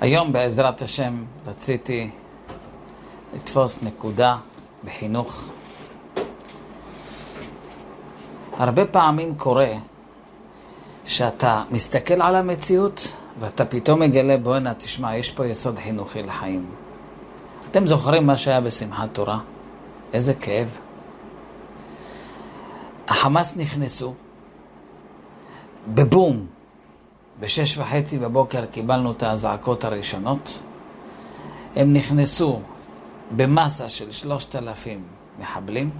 היום 0.00 0.32
בעזרת 0.32 0.82
השם 0.82 1.24
רציתי 1.46 2.10
לתפוס 3.34 3.82
נקודה 3.82 4.36
בחינוך. 4.84 5.52
הרבה 8.52 8.86
פעמים 8.86 9.34
קורה 9.36 9.72
שאתה 11.04 11.62
מסתכל 11.70 12.22
על 12.22 12.36
המציאות 12.36 13.16
ואתה 13.38 13.64
פתאום 13.64 14.00
מגלה, 14.00 14.36
בואנה, 14.36 14.74
תשמע, 14.74 15.16
יש 15.16 15.30
פה 15.30 15.46
יסוד 15.46 15.78
חינוכי 15.78 16.22
לחיים. 16.22 16.66
אתם 17.70 17.86
זוכרים 17.86 18.26
מה 18.26 18.36
שהיה 18.36 18.60
בשמחת 18.60 19.08
תורה? 19.12 19.38
איזה 20.12 20.34
כאב. 20.34 20.78
החמאס 23.08 23.56
נכנסו 23.56 24.14
בבום. 25.88 26.59
בשש 27.40 27.78
וחצי 27.78 28.18
בבוקר 28.18 28.66
קיבלנו 28.66 29.12
את 29.12 29.22
האזעקות 29.22 29.84
הראשונות. 29.84 30.62
הם 31.76 31.92
נכנסו 31.92 32.60
במסה 33.36 33.88
של 33.88 34.12
שלושת 34.12 34.56
אלפים 34.56 35.02
מחבלים, 35.40 35.90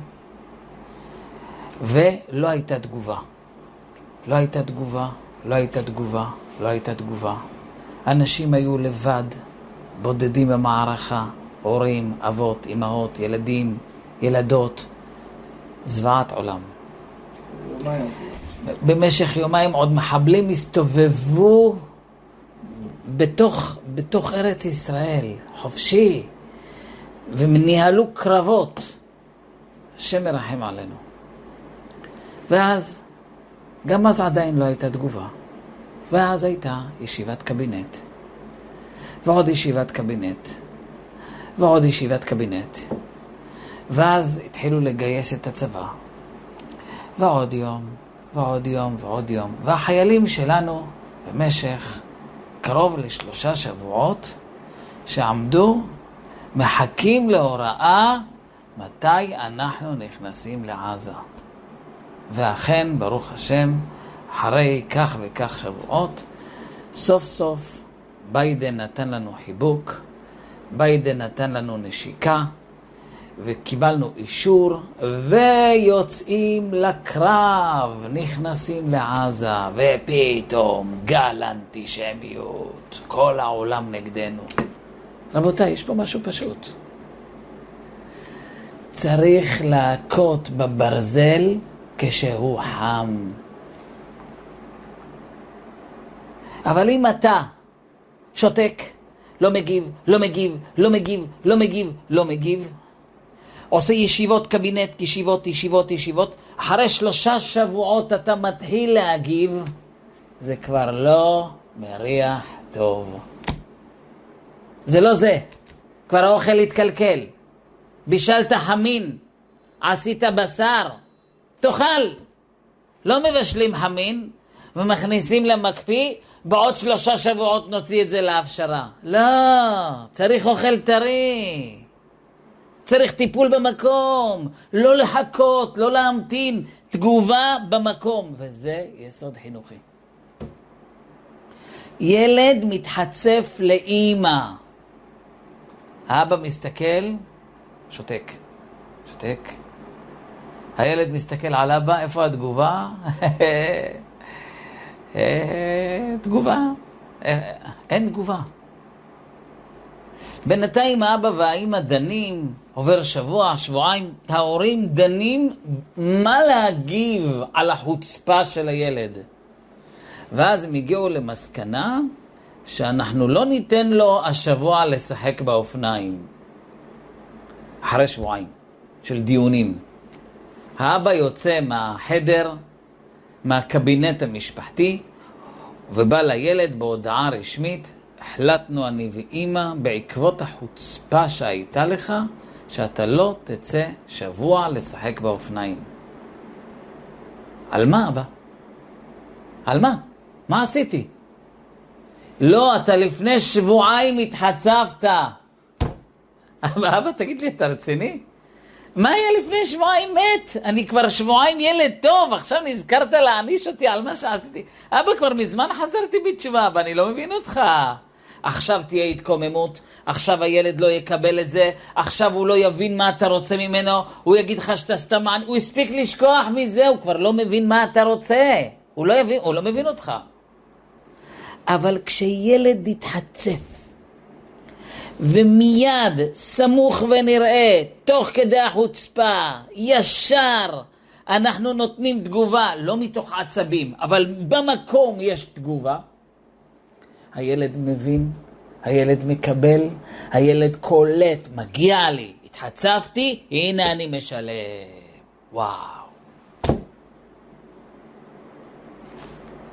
ולא 1.83 2.49
הייתה 2.49 2.79
תגובה. 2.79 3.19
לא 4.27 4.35
הייתה 4.35 4.63
תגובה, 4.63 5.09
לא 5.45 5.55
הייתה 5.55 5.83
תגובה, 5.83 6.27
לא 6.61 6.69
הייתה 6.69 6.95
תגובה. 6.95 7.37
אנשים 8.07 8.55
היו 8.55 8.79
לבד, 8.79 9.25
בודדים 10.03 10.49
במערכה, 10.49 11.27
הורים, 11.63 12.15
אבות, 12.21 12.67
אמהות, 12.67 13.19
ילדים, 13.19 13.79
ילדות. 14.23 14.87
זוועת 15.85 16.33
עולם. 16.33 16.61
במשך 18.65 19.37
יומיים 19.37 19.73
עוד 19.73 19.93
מחבלים 19.93 20.49
הסתובבו 20.49 21.77
בתוך, 23.17 23.79
בתוך 23.95 24.33
ארץ 24.33 24.65
ישראל, 24.65 25.33
חופשי, 25.57 26.27
וניהלו 27.33 28.15
קרבות. 28.15 28.97
השם 29.97 30.25
מרחם 30.25 30.63
עלינו. 30.63 30.95
ואז, 32.51 33.01
גם 33.87 34.07
אז 34.07 34.21
עדיין 34.21 34.59
לא 34.59 34.65
הייתה 34.65 34.91
תגובה. 34.91 35.27
ואז 36.13 36.45
הייתה 36.45 36.81
ישיבת 37.01 37.43
קבינט, 37.43 37.97
ועוד 39.27 39.49
ישיבת 39.49 39.91
קבינט, 39.91 40.49
ועוד 41.59 41.85
ישיבת 41.85 42.25
קבינט. 42.25 42.79
ואז 43.91 44.41
התחילו 44.47 44.81
לגייס 44.81 45.33
את 45.33 45.47
הצבא. 45.47 45.87
ועוד 47.19 47.53
יום, 47.53 47.85
ועוד 48.35 48.67
יום, 48.67 48.97
ועוד 48.99 49.31
יום. 49.31 49.55
והחיילים 49.61 50.29
שלנו 50.29 50.87
במשך 51.29 52.01
קרוב 52.61 52.99
לשלושה 52.99 53.55
שבועות 53.55 54.35
שעמדו, 55.07 55.81
מחכים 56.57 57.31
להוראה 57.31 58.17
מתי 58.79 59.37
אנחנו 59.37 59.95
נכנסים 59.95 60.65
לעזה. 60.65 61.13
ואכן, 62.31 62.89
ברוך 62.99 63.33
השם, 63.33 63.75
אחרי 64.33 64.85
כך 64.91 65.17
וכך 65.21 65.59
שבועות, 65.59 66.23
סוף 66.95 67.25
סוף 67.25 67.83
ביידן 68.33 68.77
נתן 68.77 69.09
לנו 69.09 69.33
חיבוק, 69.45 70.01
ביידן 70.71 71.19
נתן 71.19 71.51
לנו 71.51 71.77
נשיקה, 71.77 72.45
וקיבלנו 73.45 74.11
אישור, 74.17 74.81
ויוצאים 75.01 76.75
לקרב, 76.75 78.07
נכנסים 78.13 78.91
לעזה, 78.91 79.51
ופתאום 79.75 81.01
גל 81.05 81.43
אנטישמיות, 81.51 83.01
כל 83.09 83.41
העולם 83.41 83.91
נגדנו. 83.91 84.43
רבותיי, 85.35 85.71
יש 85.71 85.85
פה 85.85 85.95
משהו 85.95 86.21
פשוט. 86.23 86.67
צריך 88.93 89.63
להכות 89.65 90.51
בברזל 90.51 91.55
כשהוא 91.99 92.61
חם. 92.61 93.31
אבל 96.65 96.91
אם 96.91 97.07
אתה 97.07 97.43
שותק, 98.35 98.83
לא 99.41 99.51
מגיב, 99.51 99.91
לא 100.07 100.19
מגיב, 100.19 100.59
לא 100.79 100.91
מגיב, 100.91 101.27
לא 101.45 101.57
מגיב, 101.57 101.93
לא 102.11 102.25
מגיב, 102.25 102.73
עושה 103.71 103.93
ישיבות 103.93 104.47
קבינט, 104.47 105.01
ישיבות, 105.01 105.47
ישיבות, 105.47 105.91
ישיבות, 105.91 106.35
אחרי 106.57 106.89
שלושה 106.89 107.41
שבועות 107.41 108.13
אתה 108.13 108.35
מתחיל 108.37 108.95
להגיב, 108.95 109.65
זה 110.41 110.57
כבר 110.57 110.91
לא 110.91 111.49
מריח 111.77 112.47
טוב. 112.73 113.19
זה 114.85 115.01
לא 115.01 115.15
זה, 115.15 115.39
כבר 116.09 116.25
האוכל 116.25 116.59
התקלקל. 116.59 117.21
בישלת 118.07 118.53
חמין, 118.53 119.17
עשית 119.81 120.23
בשר, 120.35 120.89
תאכל. 121.61 122.03
לא 123.05 123.19
מבשלים 123.31 123.75
חמין 123.75 124.31
ומכניסים 124.77 125.45
למקפיא, 125.45 126.15
בעוד 126.45 126.77
שלושה 126.77 127.19
שבועות 127.19 127.71
נוציא 127.71 128.03
את 128.03 128.11
זה 128.11 128.21
להפשרה. 128.21 128.89
לא, 129.03 129.19
צריך 130.13 130.47
אוכל 130.47 130.81
טרי. 130.81 131.80
צריך 132.91 133.13
טיפול 133.13 133.49
במקום, 133.49 134.49
לא 134.73 134.97
לחכות, 134.97 135.79
לא 135.79 135.93
להמתין, 135.93 136.65
תגובה 136.91 137.57
במקום, 137.69 138.35
וזה 138.39 138.87
יסוד 138.99 139.37
חינוכי. 139.37 139.75
ילד 142.01 142.65
מתחצף 142.65 143.57
לאימא. 143.61 144.39
האבא 146.09 146.37
מסתכל, 146.37 147.05
שותק. 147.91 148.33
שותק. 149.11 149.49
הילד 150.79 151.13
מסתכל 151.13 151.55
על 151.55 151.71
אבא, 151.71 152.01
איפה 152.01 152.25
התגובה? 152.25 152.89
אה, 155.15 156.15
תגובה. 156.23 156.59
אה, 157.25 157.53
אין 157.91 158.07
תגובה. 158.07 158.39
בינתיים 160.47 161.03
האבא 161.03 161.31
והאימא 161.37 161.81
דנים, 161.81 162.53
עובר 162.75 163.03
שבוע, 163.03 163.57
שבועיים, 163.57 164.15
ההורים 164.29 164.87
דנים 164.87 165.51
מה 165.97 166.39
להגיב 166.49 167.43
על 167.55 167.71
החוצפה 167.71 168.45
של 168.45 168.69
הילד. 168.69 169.19
ואז 170.33 170.65
הם 170.65 170.75
הגיעו 170.75 171.09
למסקנה 171.09 172.01
שאנחנו 172.67 173.29
לא 173.29 173.45
ניתן 173.45 173.87
לו 173.87 174.25
השבוע 174.25 174.87
לשחק 174.87 175.41
באופניים. 175.41 176.27
אחרי 177.81 178.07
שבועיים 178.07 178.47
של 179.03 179.23
דיונים. 179.23 179.79
האבא 180.79 181.13
יוצא 181.13 181.61
מהחדר, 181.61 182.55
מהקבינט 183.45 184.23
המשפחתי, 184.23 185.03
ובא 185.91 186.23
לילד 186.23 186.79
בהודעה 186.79 187.29
רשמית, 187.33 187.93
החלטנו 188.21 188.89
אני 188.89 189.11
ואימא, 189.13 189.75
בעקבות 189.75 190.43
החוצפה 190.43 191.29
שהייתה 191.29 191.87
לך, 191.87 192.13
שאתה 192.71 193.07
לא 193.07 193.37
תצא 193.45 193.87
שבוע 194.09 194.69
לשחק 194.69 195.21
באופניים. 195.21 195.85
על 197.71 197.87
מה, 197.87 198.09
אבא? 198.09 198.23
על 199.67 199.81
מה? 199.81 199.97
מה 200.49 200.63
עשיתי? 200.63 201.07
לא, 202.41 202.77
אתה 202.77 202.97
לפני 202.97 203.41
שבועיים 203.41 204.19
התחצפת. 204.19 205.05
אבא, 206.65 206.99
אבא, 206.99 207.11
תגיד 207.11 207.41
לי, 207.41 207.49
אתה 207.49 207.67
רציני? 207.67 208.21
מה 208.97 209.09
היה 209.09 209.41
לפני 209.41 209.67
שבועיים 209.67 210.15
מת? 210.15 210.57
אני 210.65 210.87
כבר 210.87 211.09
שבועיים 211.09 211.61
ילד 211.61 211.93
טוב, 212.03 212.33
עכשיו 212.33 212.61
נזכרת 212.65 213.13
להעניש 213.13 213.67
אותי 213.67 213.89
על 213.89 214.03
מה 214.03 214.17
שעשיתי. 214.17 214.65
אבא, 214.93 215.15
כבר 215.19 215.35
מזמן 215.35 215.69
חזרתי 215.73 216.17
בתשובה, 216.29 216.67
אבא, 216.67 216.81
אני 216.81 216.95
לא 216.95 217.09
מבין 217.09 217.33
אותך. 217.33 217.61
עכשיו 218.43 218.83
תהיה 218.87 219.05
התקוממות, 219.05 219.81
עכשיו 220.07 220.43
הילד 220.43 220.81
לא 220.81 220.87
יקבל 220.87 221.41
את 221.41 221.51
זה, 221.51 221.71
עכשיו 221.95 222.35
הוא 222.35 222.47
לא 222.47 222.57
יבין 222.57 222.97
מה 222.97 223.09
אתה 223.09 223.27
רוצה 223.27 223.57
ממנו, 223.57 223.91
הוא 224.23 224.37
יגיד 224.37 224.59
לך 224.59 224.79
שאתה 224.79 224.97
סתם... 224.97 225.25
הוא 225.47 225.57
הספיק 225.57 225.91
לשכוח 225.91 226.47
מזה, 226.55 226.89
הוא 226.89 226.99
כבר 227.01 227.17
לא 227.17 227.33
מבין 227.33 227.69
מה 227.69 227.85
אתה 227.85 228.03
רוצה. 228.03 228.63
הוא 228.95 229.07
לא, 229.07 229.15
יבין, 229.15 229.41
הוא 229.43 229.55
לא 229.55 229.63
מבין 229.63 229.87
אותך. 229.87 230.13
אבל 231.69 231.99
כשילד 232.07 232.89
יתחצף, 232.89 233.61
ומיד, 235.21 236.21
סמוך 236.35 237.03
ונראה, 237.03 237.83
תוך 238.05 238.29
כדי 238.35 238.59
החוצפה, 238.59 239.51
ישר, 239.75 240.83
אנחנו 241.29 241.73
נותנים 241.73 242.21
תגובה, 242.25 242.71
לא 242.79 242.97
מתוך 242.97 243.33
עצבים, 243.33 243.95
אבל 244.01 244.35
במקום 244.49 245.19
יש 245.21 245.45
תגובה, 245.45 245.97
הילד 247.35 247.77
מבין, 247.77 248.33
הילד 248.83 249.25
מקבל, 249.25 249.81
הילד 250.31 250.77
קולט, 250.77 251.49
מגיע 251.55 252.11
לי, 252.11 252.33
התחצפתי, 252.45 253.43
הנה 253.51 253.93
אני 253.93 254.07
משלם. 254.07 254.51
וואו. 255.53 256.01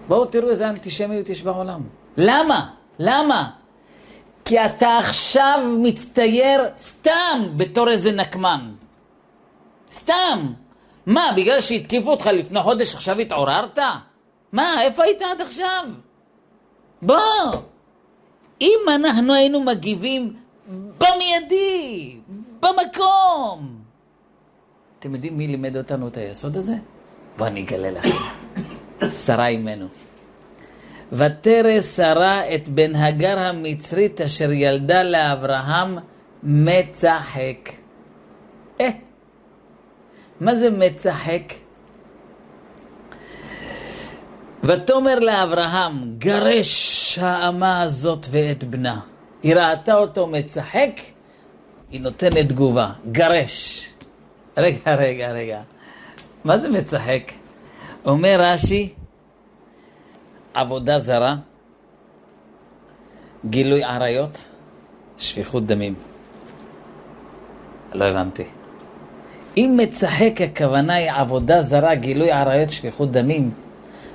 בואו 0.08 0.26
תראו 0.26 0.50
איזה 0.50 0.70
אנטישמיות 0.70 1.30
יש 1.30 1.44
בעולם. 1.44 1.82
למה? 2.18 2.70
למה? 3.00 3.50
כי 4.46 4.66
אתה 4.66 4.98
עכשיו 4.98 5.60
מצטייר 5.80 6.62
סתם 6.80 7.54
בתור 7.58 7.90
איזה 7.90 8.12
נקמן. 8.12 8.72
סתם. 9.92 10.54
מה, 11.06 11.32
בגלל 11.36 11.62
שהתקיפו 11.62 12.12
אותך 12.12 12.28
לפני 12.28 12.62
חודש 12.62 12.96
עכשיו 12.96 13.20
התעוררת? 13.20 13.80
מה, 14.52 14.82
איפה 14.82 15.04
היית 15.04 15.22
עד 15.22 15.42
עכשיו? 15.42 15.86
בוא. 17.02 17.18
אם 18.62 18.80
אנחנו 18.96 19.34
היינו 19.34 19.62
מגיבים 19.62 20.34
במיידי, 20.68 22.18
במקום. 22.60 23.78
אתם 25.00 25.16
יודעים 25.16 25.38
מי 25.38 25.48
לימד 25.48 25.78
אותנו 25.78 26.08
את 26.08 26.18
היסוד 26.18 26.58
הזה? 26.58 26.74
בואו 27.38 27.50
אני 27.50 27.64
אגלה 27.64 27.92
לכם. 27.92 28.16
שרה 29.26 29.48
אימנו. 29.48 29.88
ותרא 31.12 31.82
שרה 31.82 32.56
את 32.56 32.70
בן 32.70 32.96
הגר 32.96 33.40
המצרית 33.40 34.22
אשר 34.22 34.52
ילדה 34.52 35.04
לאברהם 35.04 35.98
מצחק. 36.44 37.70
אה, 38.82 38.90
מה 40.40 40.56
זה 40.56 40.70
מצחק? 40.70 41.54
ותאמר 44.64 45.20
לאברהם, 45.20 46.16
גרש 46.18 47.20
האמה 47.22 47.82
הזאת 47.82 48.28
ואת 48.32 48.64
בנה. 48.64 49.00
היא 49.44 49.56
ראתה 49.56 49.94
אותו 49.94 50.28
מצחק, 50.28 50.92
היא 51.92 52.02
נותנת 52.02 52.50
תגובה, 52.50 52.92
גרש. 53.12 53.90
רגע, 54.58 54.96
רגע, 54.96 55.32
רגע. 55.32 55.62
מה 56.44 56.58
זה 56.58 56.70
מצחק? 56.70 57.32
אומר 58.06 58.38
רש"י, 58.40 58.94
עבודה 60.54 61.00
זרה, 61.00 61.36
גילוי 63.50 63.84
עריות, 63.84 64.44
שפיכות 65.18 65.66
דמים. 65.66 65.96
לא 67.94 68.06
הבנתי. 68.06 68.44
אם 69.58 69.78
מצחק 69.84 70.42
הכוונה 70.44 70.94
היא 70.94 71.12
עבודה 71.12 71.62
זרה, 71.62 71.96
גילוי 71.96 72.32
עריות, 72.32 72.70
שפיכות 72.70 73.12
דמים, 73.12 73.52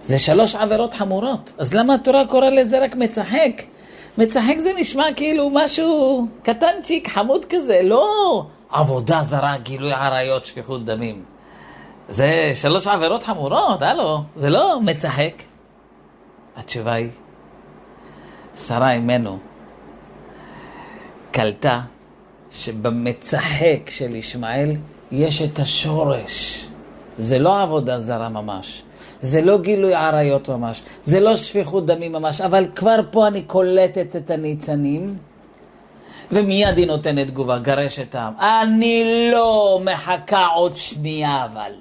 זה 0.05 0.19
שלוש 0.19 0.55
עבירות 0.55 0.95
חמורות. 0.95 1.53
אז 1.59 1.75
למה 1.75 1.95
התורה 1.95 2.27
קורא 2.27 2.51
לזה 2.51 2.85
רק 2.85 2.95
מצחק? 2.95 3.63
מצחק 4.19 4.55
זה 4.59 4.73
נשמע 4.77 5.05
כאילו 5.17 5.51
משהו 5.53 6.27
קטנצ'יק, 6.43 7.09
חמוד 7.09 7.45
כזה, 7.49 7.81
לא 7.85 8.45
עבודה 8.71 9.23
זרה, 9.23 9.57
גילוי 9.57 9.93
עריות, 9.93 10.45
שפיכות 10.45 10.85
דמים. 10.85 11.25
זה 12.09 12.53
שלוש 12.55 12.87
עבירות 12.87 13.23
חמורות, 13.23 13.83
הלו, 13.83 14.23
זה 14.37 14.51
לא 14.51 14.81
מצחק. 14.81 15.33
התשובה 16.57 16.93
היא, 16.93 17.09
שרה 18.67 18.93
אימנו 18.93 19.39
קלטה 21.31 21.81
שבמצחק 22.51 23.91
של 23.91 24.17
ישמעאל 24.17 24.77
יש 25.13 25.43
את 25.43 25.59
השורש. 25.59 26.67
זה 27.19 27.39
לא 27.39 27.63
עבודה 27.63 27.99
זרה 27.99 28.29
ממש. 28.29 28.83
זה 29.23 29.41
לא 29.43 29.59
גילוי 29.59 29.95
עריות 29.95 30.49
ממש, 30.49 30.83
זה 31.05 31.21
לא 31.21 31.37
שפיכות 31.37 31.87
דמים 31.87 32.13
ממש, 32.13 32.41
אבל 32.41 32.67
כבר 32.75 32.97
פה 33.11 33.27
אני 33.27 33.43
קולטת 33.43 34.17
את 34.17 34.31
הניצנים, 34.31 35.17
ומיד 36.33 36.79
היא 36.79 36.87
נותנת 36.87 37.27
תגובה, 37.27 37.59
גרש 37.59 37.99
את 37.99 38.15
העם. 38.15 38.35
אני 38.39 39.31
לא 39.33 39.81
מחכה 39.85 40.47
עוד 40.47 40.77
שנייה 40.77 41.45
אבל. 41.45 41.73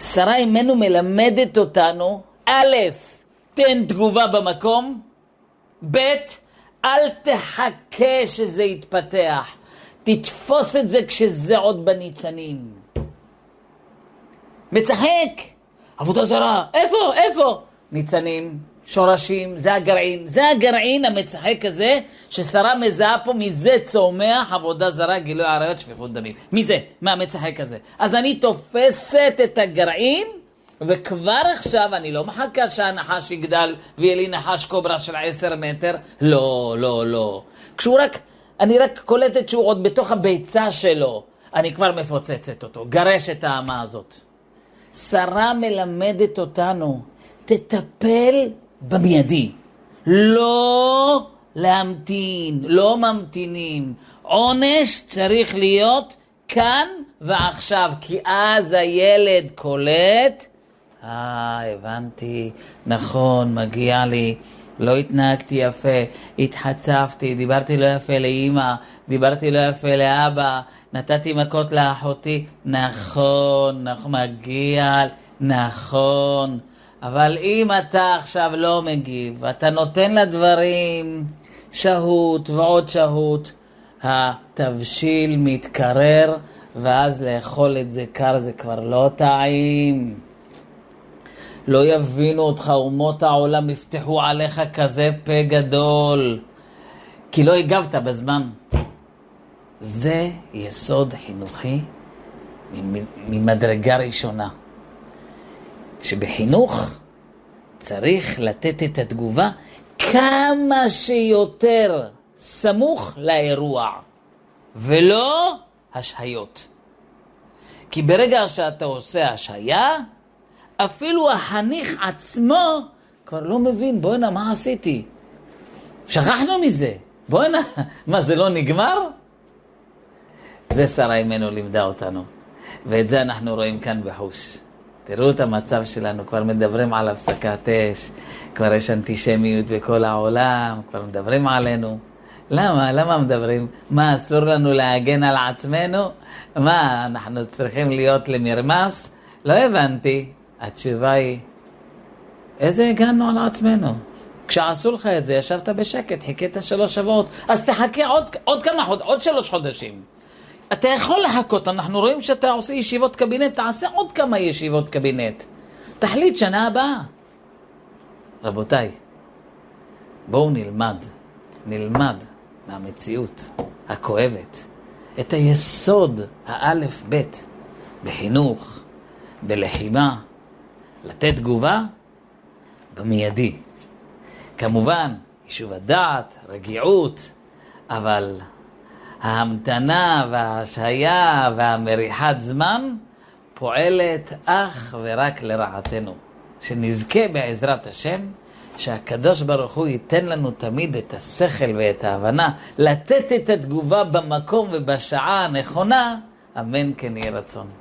שרה 0.00 0.36
אימנו 0.36 0.76
מלמדת 0.76 1.58
אותנו, 1.58 2.20
א', 2.46 2.76
תן 3.54 3.84
תגובה 3.86 4.26
במקום, 4.26 5.00
ב', 5.90 5.98
אל 6.84 7.08
תחכה 7.22 8.26
שזה 8.26 8.64
יתפתח, 8.64 9.56
תתפוס 10.04 10.76
את 10.76 10.88
זה 10.88 10.98
כשזה 11.06 11.58
עוד 11.58 11.84
בניצנים. 11.84 12.79
מצחק, 14.72 15.40
עבודה 15.98 16.24
זרה, 16.24 16.64
איפה, 16.74 16.96
איפה? 17.14 17.62
ניצנים, 17.92 18.58
שורשים, 18.86 19.58
זה 19.58 19.74
הגרעין, 19.74 20.26
זה 20.26 20.48
הגרעין 20.48 21.04
המצחק 21.04 21.64
הזה, 21.64 21.98
ששרה 22.30 22.74
מזהה 22.74 23.18
פה, 23.24 23.32
מזה 23.32 23.76
צומח 23.84 24.52
עבודה 24.52 24.90
זרה, 24.90 25.18
גילוי 25.18 25.46
עריות, 25.46 25.78
שפיכות 25.78 26.12
דמים. 26.12 26.34
מזה, 26.52 26.78
מהמצחק 27.00 27.60
הזה. 27.60 27.78
אז 27.98 28.14
אני 28.14 28.34
תופסת 28.34 29.40
את 29.44 29.58
הגרעין, 29.58 30.26
וכבר 30.80 31.42
עכשיו 31.54 31.90
אני 31.92 32.12
לא 32.12 32.24
מחכה 32.24 32.70
שהנחש 32.70 33.30
יגדל 33.30 33.76
ויהיה 33.98 34.16
לי 34.16 34.28
נחש 34.28 34.64
קוברה 34.64 34.98
של 34.98 35.16
עשר 35.16 35.56
מטר, 35.56 35.96
לא, 36.20 36.76
לא, 36.78 37.06
לא. 37.06 37.42
כשהוא 37.78 37.98
רק, 38.00 38.18
אני 38.60 38.78
רק 38.78 38.98
קולטת 38.98 39.48
שהוא 39.48 39.66
עוד 39.66 39.82
בתוך 39.82 40.12
הביצה 40.12 40.72
שלו, 40.72 41.24
אני 41.54 41.74
כבר 41.74 41.92
מפוצצת 41.92 42.62
אותו, 42.62 42.86
גרש 42.88 43.28
את 43.28 43.44
האמה 43.44 43.82
הזאת. 43.82 44.29
שרה 44.94 45.54
מלמדת 45.54 46.38
אותנו, 46.38 47.00
תטפל 47.44 48.50
במיידי. 48.80 49.50
לא 50.06 51.26
להמתין, 51.54 52.60
לא 52.62 52.96
ממתינים. 52.96 53.94
עונש 54.22 55.02
צריך 55.06 55.54
להיות 55.54 56.16
כאן 56.48 56.88
ועכשיו, 57.20 57.92
כי 58.00 58.18
אז 58.24 58.72
הילד 58.72 59.50
קולט, 59.54 60.46
אה, 61.04 61.60
הבנתי, 61.72 62.50
נכון, 62.86 63.54
מגיע 63.54 64.06
לי. 64.06 64.34
לא 64.80 64.96
התנהגתי 64.96 65.54
יפה, 65.54 65.88
התחצפתי, 66.38 67.34
דיברתי 67.34 67.76
לא 67.76 67.86
יפה 67.86 68.18
לאימא, 68.18 68.74
דיברתי 69.08 69.50
לא 69.50 69.58
יפה 69.58 69.96
לאבא, 69.96 70.60
נתתי 70.92 71.32
מכות 71.32 71.72
לאחותי, 71.72 72.44
נכון, 72.64 73.84
נכון, 73.84 74.12
מגיע, 74.12 75.04
נכון. 75.40 76.58
אבל 77.02 77.38
אם 77.40 77.68
אתה 77.78 78.16
עכשיו 78.18 78.50
לא 78.56 78.82
מגיב, 78.82 79.44
אתה 79.44 79.70
נותן 79.70 80.14
לדברים 80.14 81.24
שהות 81.72 82.50
ועוד 82.50 82.88
שהות, 82.88 83.52
התבשיל 84.02 85.36
מתקרר, 85.36 86.36
ואז 86.76 87.22
לאכול 87.22 87.76
את 87.76 87.92
זה 87.92 88.04
קר 88.12 88.38
זה 88.38 88.52
כבר 88.52 88.80
לא 88.80 89.10
טעים. 89.16 90.29
לא 91.66 91.86
יבינו 91.86 92.42
אותך, 92.42 92.70
אומות 92.74 93.22
העולם 93.22 93.70
יפתחו 93.70 94.22
עליך 94.22 94.60
כזה 94.72 95.10
פה 95.24 95.42
גדול, 95.42 96.40
כי 97.32 97.44
לא 97.44 97.54
הגבת 97.54 97.94
בזמן. 97.94 98.50
זה 99.80 100.30
יסוד 100.54 101.14
חינוכי 101.14 101.80
ממדרגה 103.28 103.96
ראשונה. 103.96 104.48
שבחינוך 106.02 106.90
צריך 107.78 108.40
לתת 108.40 108.82
את 108.82 108.98
התגובה 108.98 109.50
כמה 109.98 110.90
שיותר 110.90 112.08
סמוך 112.38 113.14
לאירוע, 113.16 113.90
ולא 114.76 115.54
השהיות. 115.94 116.68
כי 117.90 118.02
ברגע 118.02 118.48
שאתה 118.48 118.84
עושה 118.84 119.30
השהיה, 119.30 119.98
אפילו 120.84 121.30
החניך 121.30 121.96
עצמו 122.02 122.80
כבר 123.26 123.40
לא 123.40 123.58
מבין, 123.58 124.00
בואנה, 124.00 124.30
מה 124.30 124.52
עשיתי? 124.52 125.04
שכחנו 126.08 126.58
מזה. 126.60 126.92
בואנה, 127.28 127.58
מה, 128.06 128.22
זה 128.22 128.36
לא 128.36 128.48
נגמר? 128.48 128.98
זה 130.72 130.86
שרה 130.86 131.16
אימנו 131.16 131.50
לימדה 131.50 131.82
אותנו, 131.82 132.24
ואת 132.86 133.08
זה 133.08 133.22
אנחנו 133.22 133.54
רואים 133.54 133.78
כאן 133.78 134.00
בחוש. 134.04 134.58
תראו 135.04 135.30
את 135.30 135.40
המצב 135.40 135.84
שלנו, 135.84 136.26
כבר 136.26 136.44
מדברים 136.44 136.94
על 136.94 137.08
הפסקת 137.08 137.68
אש, 137.68 138.10
כבר 138.54 138.72
יש 138.72 138.90
אנטישמיות 138.90 139.66
בכל 139.66 140.04
העולם, 140.04 140.80
כבר 140.90 141.02
מדברים 141.02 141.48
עלינו. 141.48 141.98
למה? 142.50 142.92
למה 142.92 143.18
מדברים? 143.18 143.66
מה, 143.90 144.16
אסור 144.16 144.40
לנו 144.40 144.72
להגן 144.72 145.22
על 145.22 145.36
עצמנו? 145.36 146.10
מה, 146.56 147.06
אנחנו 147.06 147.46
צריכים 147.46 147.90
להיות 147.90 148.28
למרמס? 148.28 149.10
לא 149.44 149.52
הבנתי. 149.52 150.32
התשובה 150.60 151.10
היא, 151.10 151.38
איזה 152.60 152.88
הגנו 152.88 153.28
על 153.28 153.38
עצמנו? 153.38 153.94
כשעשו 154.48 154.90
לך 154.90 155.06
את 155.06 155.24
זה, 155.24 155.34
ישבת 155.34 155.68
בשקט, 155.68 156.24
חיכית 156.24 156.56
שלוש 156.60 156.94
שבועות, 156.94 157.28
אז 157.48 157.64
תחכה 157.64 158.06
עוד, 158.06 158.36
עוד 158.44 158.62
כמה 158.62 158.84
חודשים, 158.84 159.06
עוד 159.06 159.22
שלוש 159.22 159.50
חודשים. 159.50 160.02
אתה 160.72 160.88
יכול 160.88 161.22
לחכות, 161.22 161.68
אנחנו 161.68 161.98
רואים 161.98 162.20
שאתה 162.20 162.50
עושה 162.50 162.72
ישיבות 162.72 163.16
קבינט, 163.16 163.54
תעשה 163.54 163.88
עוד 163.94 164.12
כמה 164.12 164.38
ישיבות 164.38 164.88
קבינט. 164.88 165.44
תחליט 165.98 166.36
שנה 166.36 166.66
הבאה. 166.66 167.00
רבותיי, 168.44 168.90
בואו 170.28 170.50
נלמד, 170.50 170.96
נלמד 171.66 172.16
מהמציאות 172.68 173.50
הכואבת 173.88 174.66
את 175.20 175.32
היסוד 175.32 176.20
האלף-בית 176.46 177.46
בחינוך, 178.04 178.80
בלחימה, 179.42 180.20
לתת 181.04 181.36
תגובה 181.36 181.82
במיידי. 182.94 183.56
כמובן, 184.58 185.14
יישוב 185.44 185.72
הדעת, 185.72 186.34
רגיעות, 186.48 187.32
אבל 187.90 188.40
ההמתנה 189.20 190.26
וההשהיה 190.30 191.50
והמריחת 191.56 192.40
זמן 192.40 192.94
פועלת 193.54 194.32
אך 194.44 194.96
ורק 195.02 195.42
לרעתנו. 195.42 196.14
שנזכה 196.60 197.28
בעזרת 197.28 197.86
השם, 197.86 198.20
שהקדוש 198.76 199.42
ברוך 199.42 199.74
הוא 199.74 199.86
ייתן 199.86 200.26
לנו 200.26 200.50
תמיד 200.50 200.96
את 200.96 201.14
השכל 201.14 201.76
ואת 201.78 202.04
ההבנה, 202.04 202.50
לתת 202.78 203.32
את 203.32 203.48
התגובה 203.50 204.04
במקום 204.04 204.68
ובשעה 204.72 205.44
הנכונה, 205.44 206.16
אמן 206.58 206.92
כן 206.96 207.16
יהי 207.16 207.30
רצון. 207.30 207.79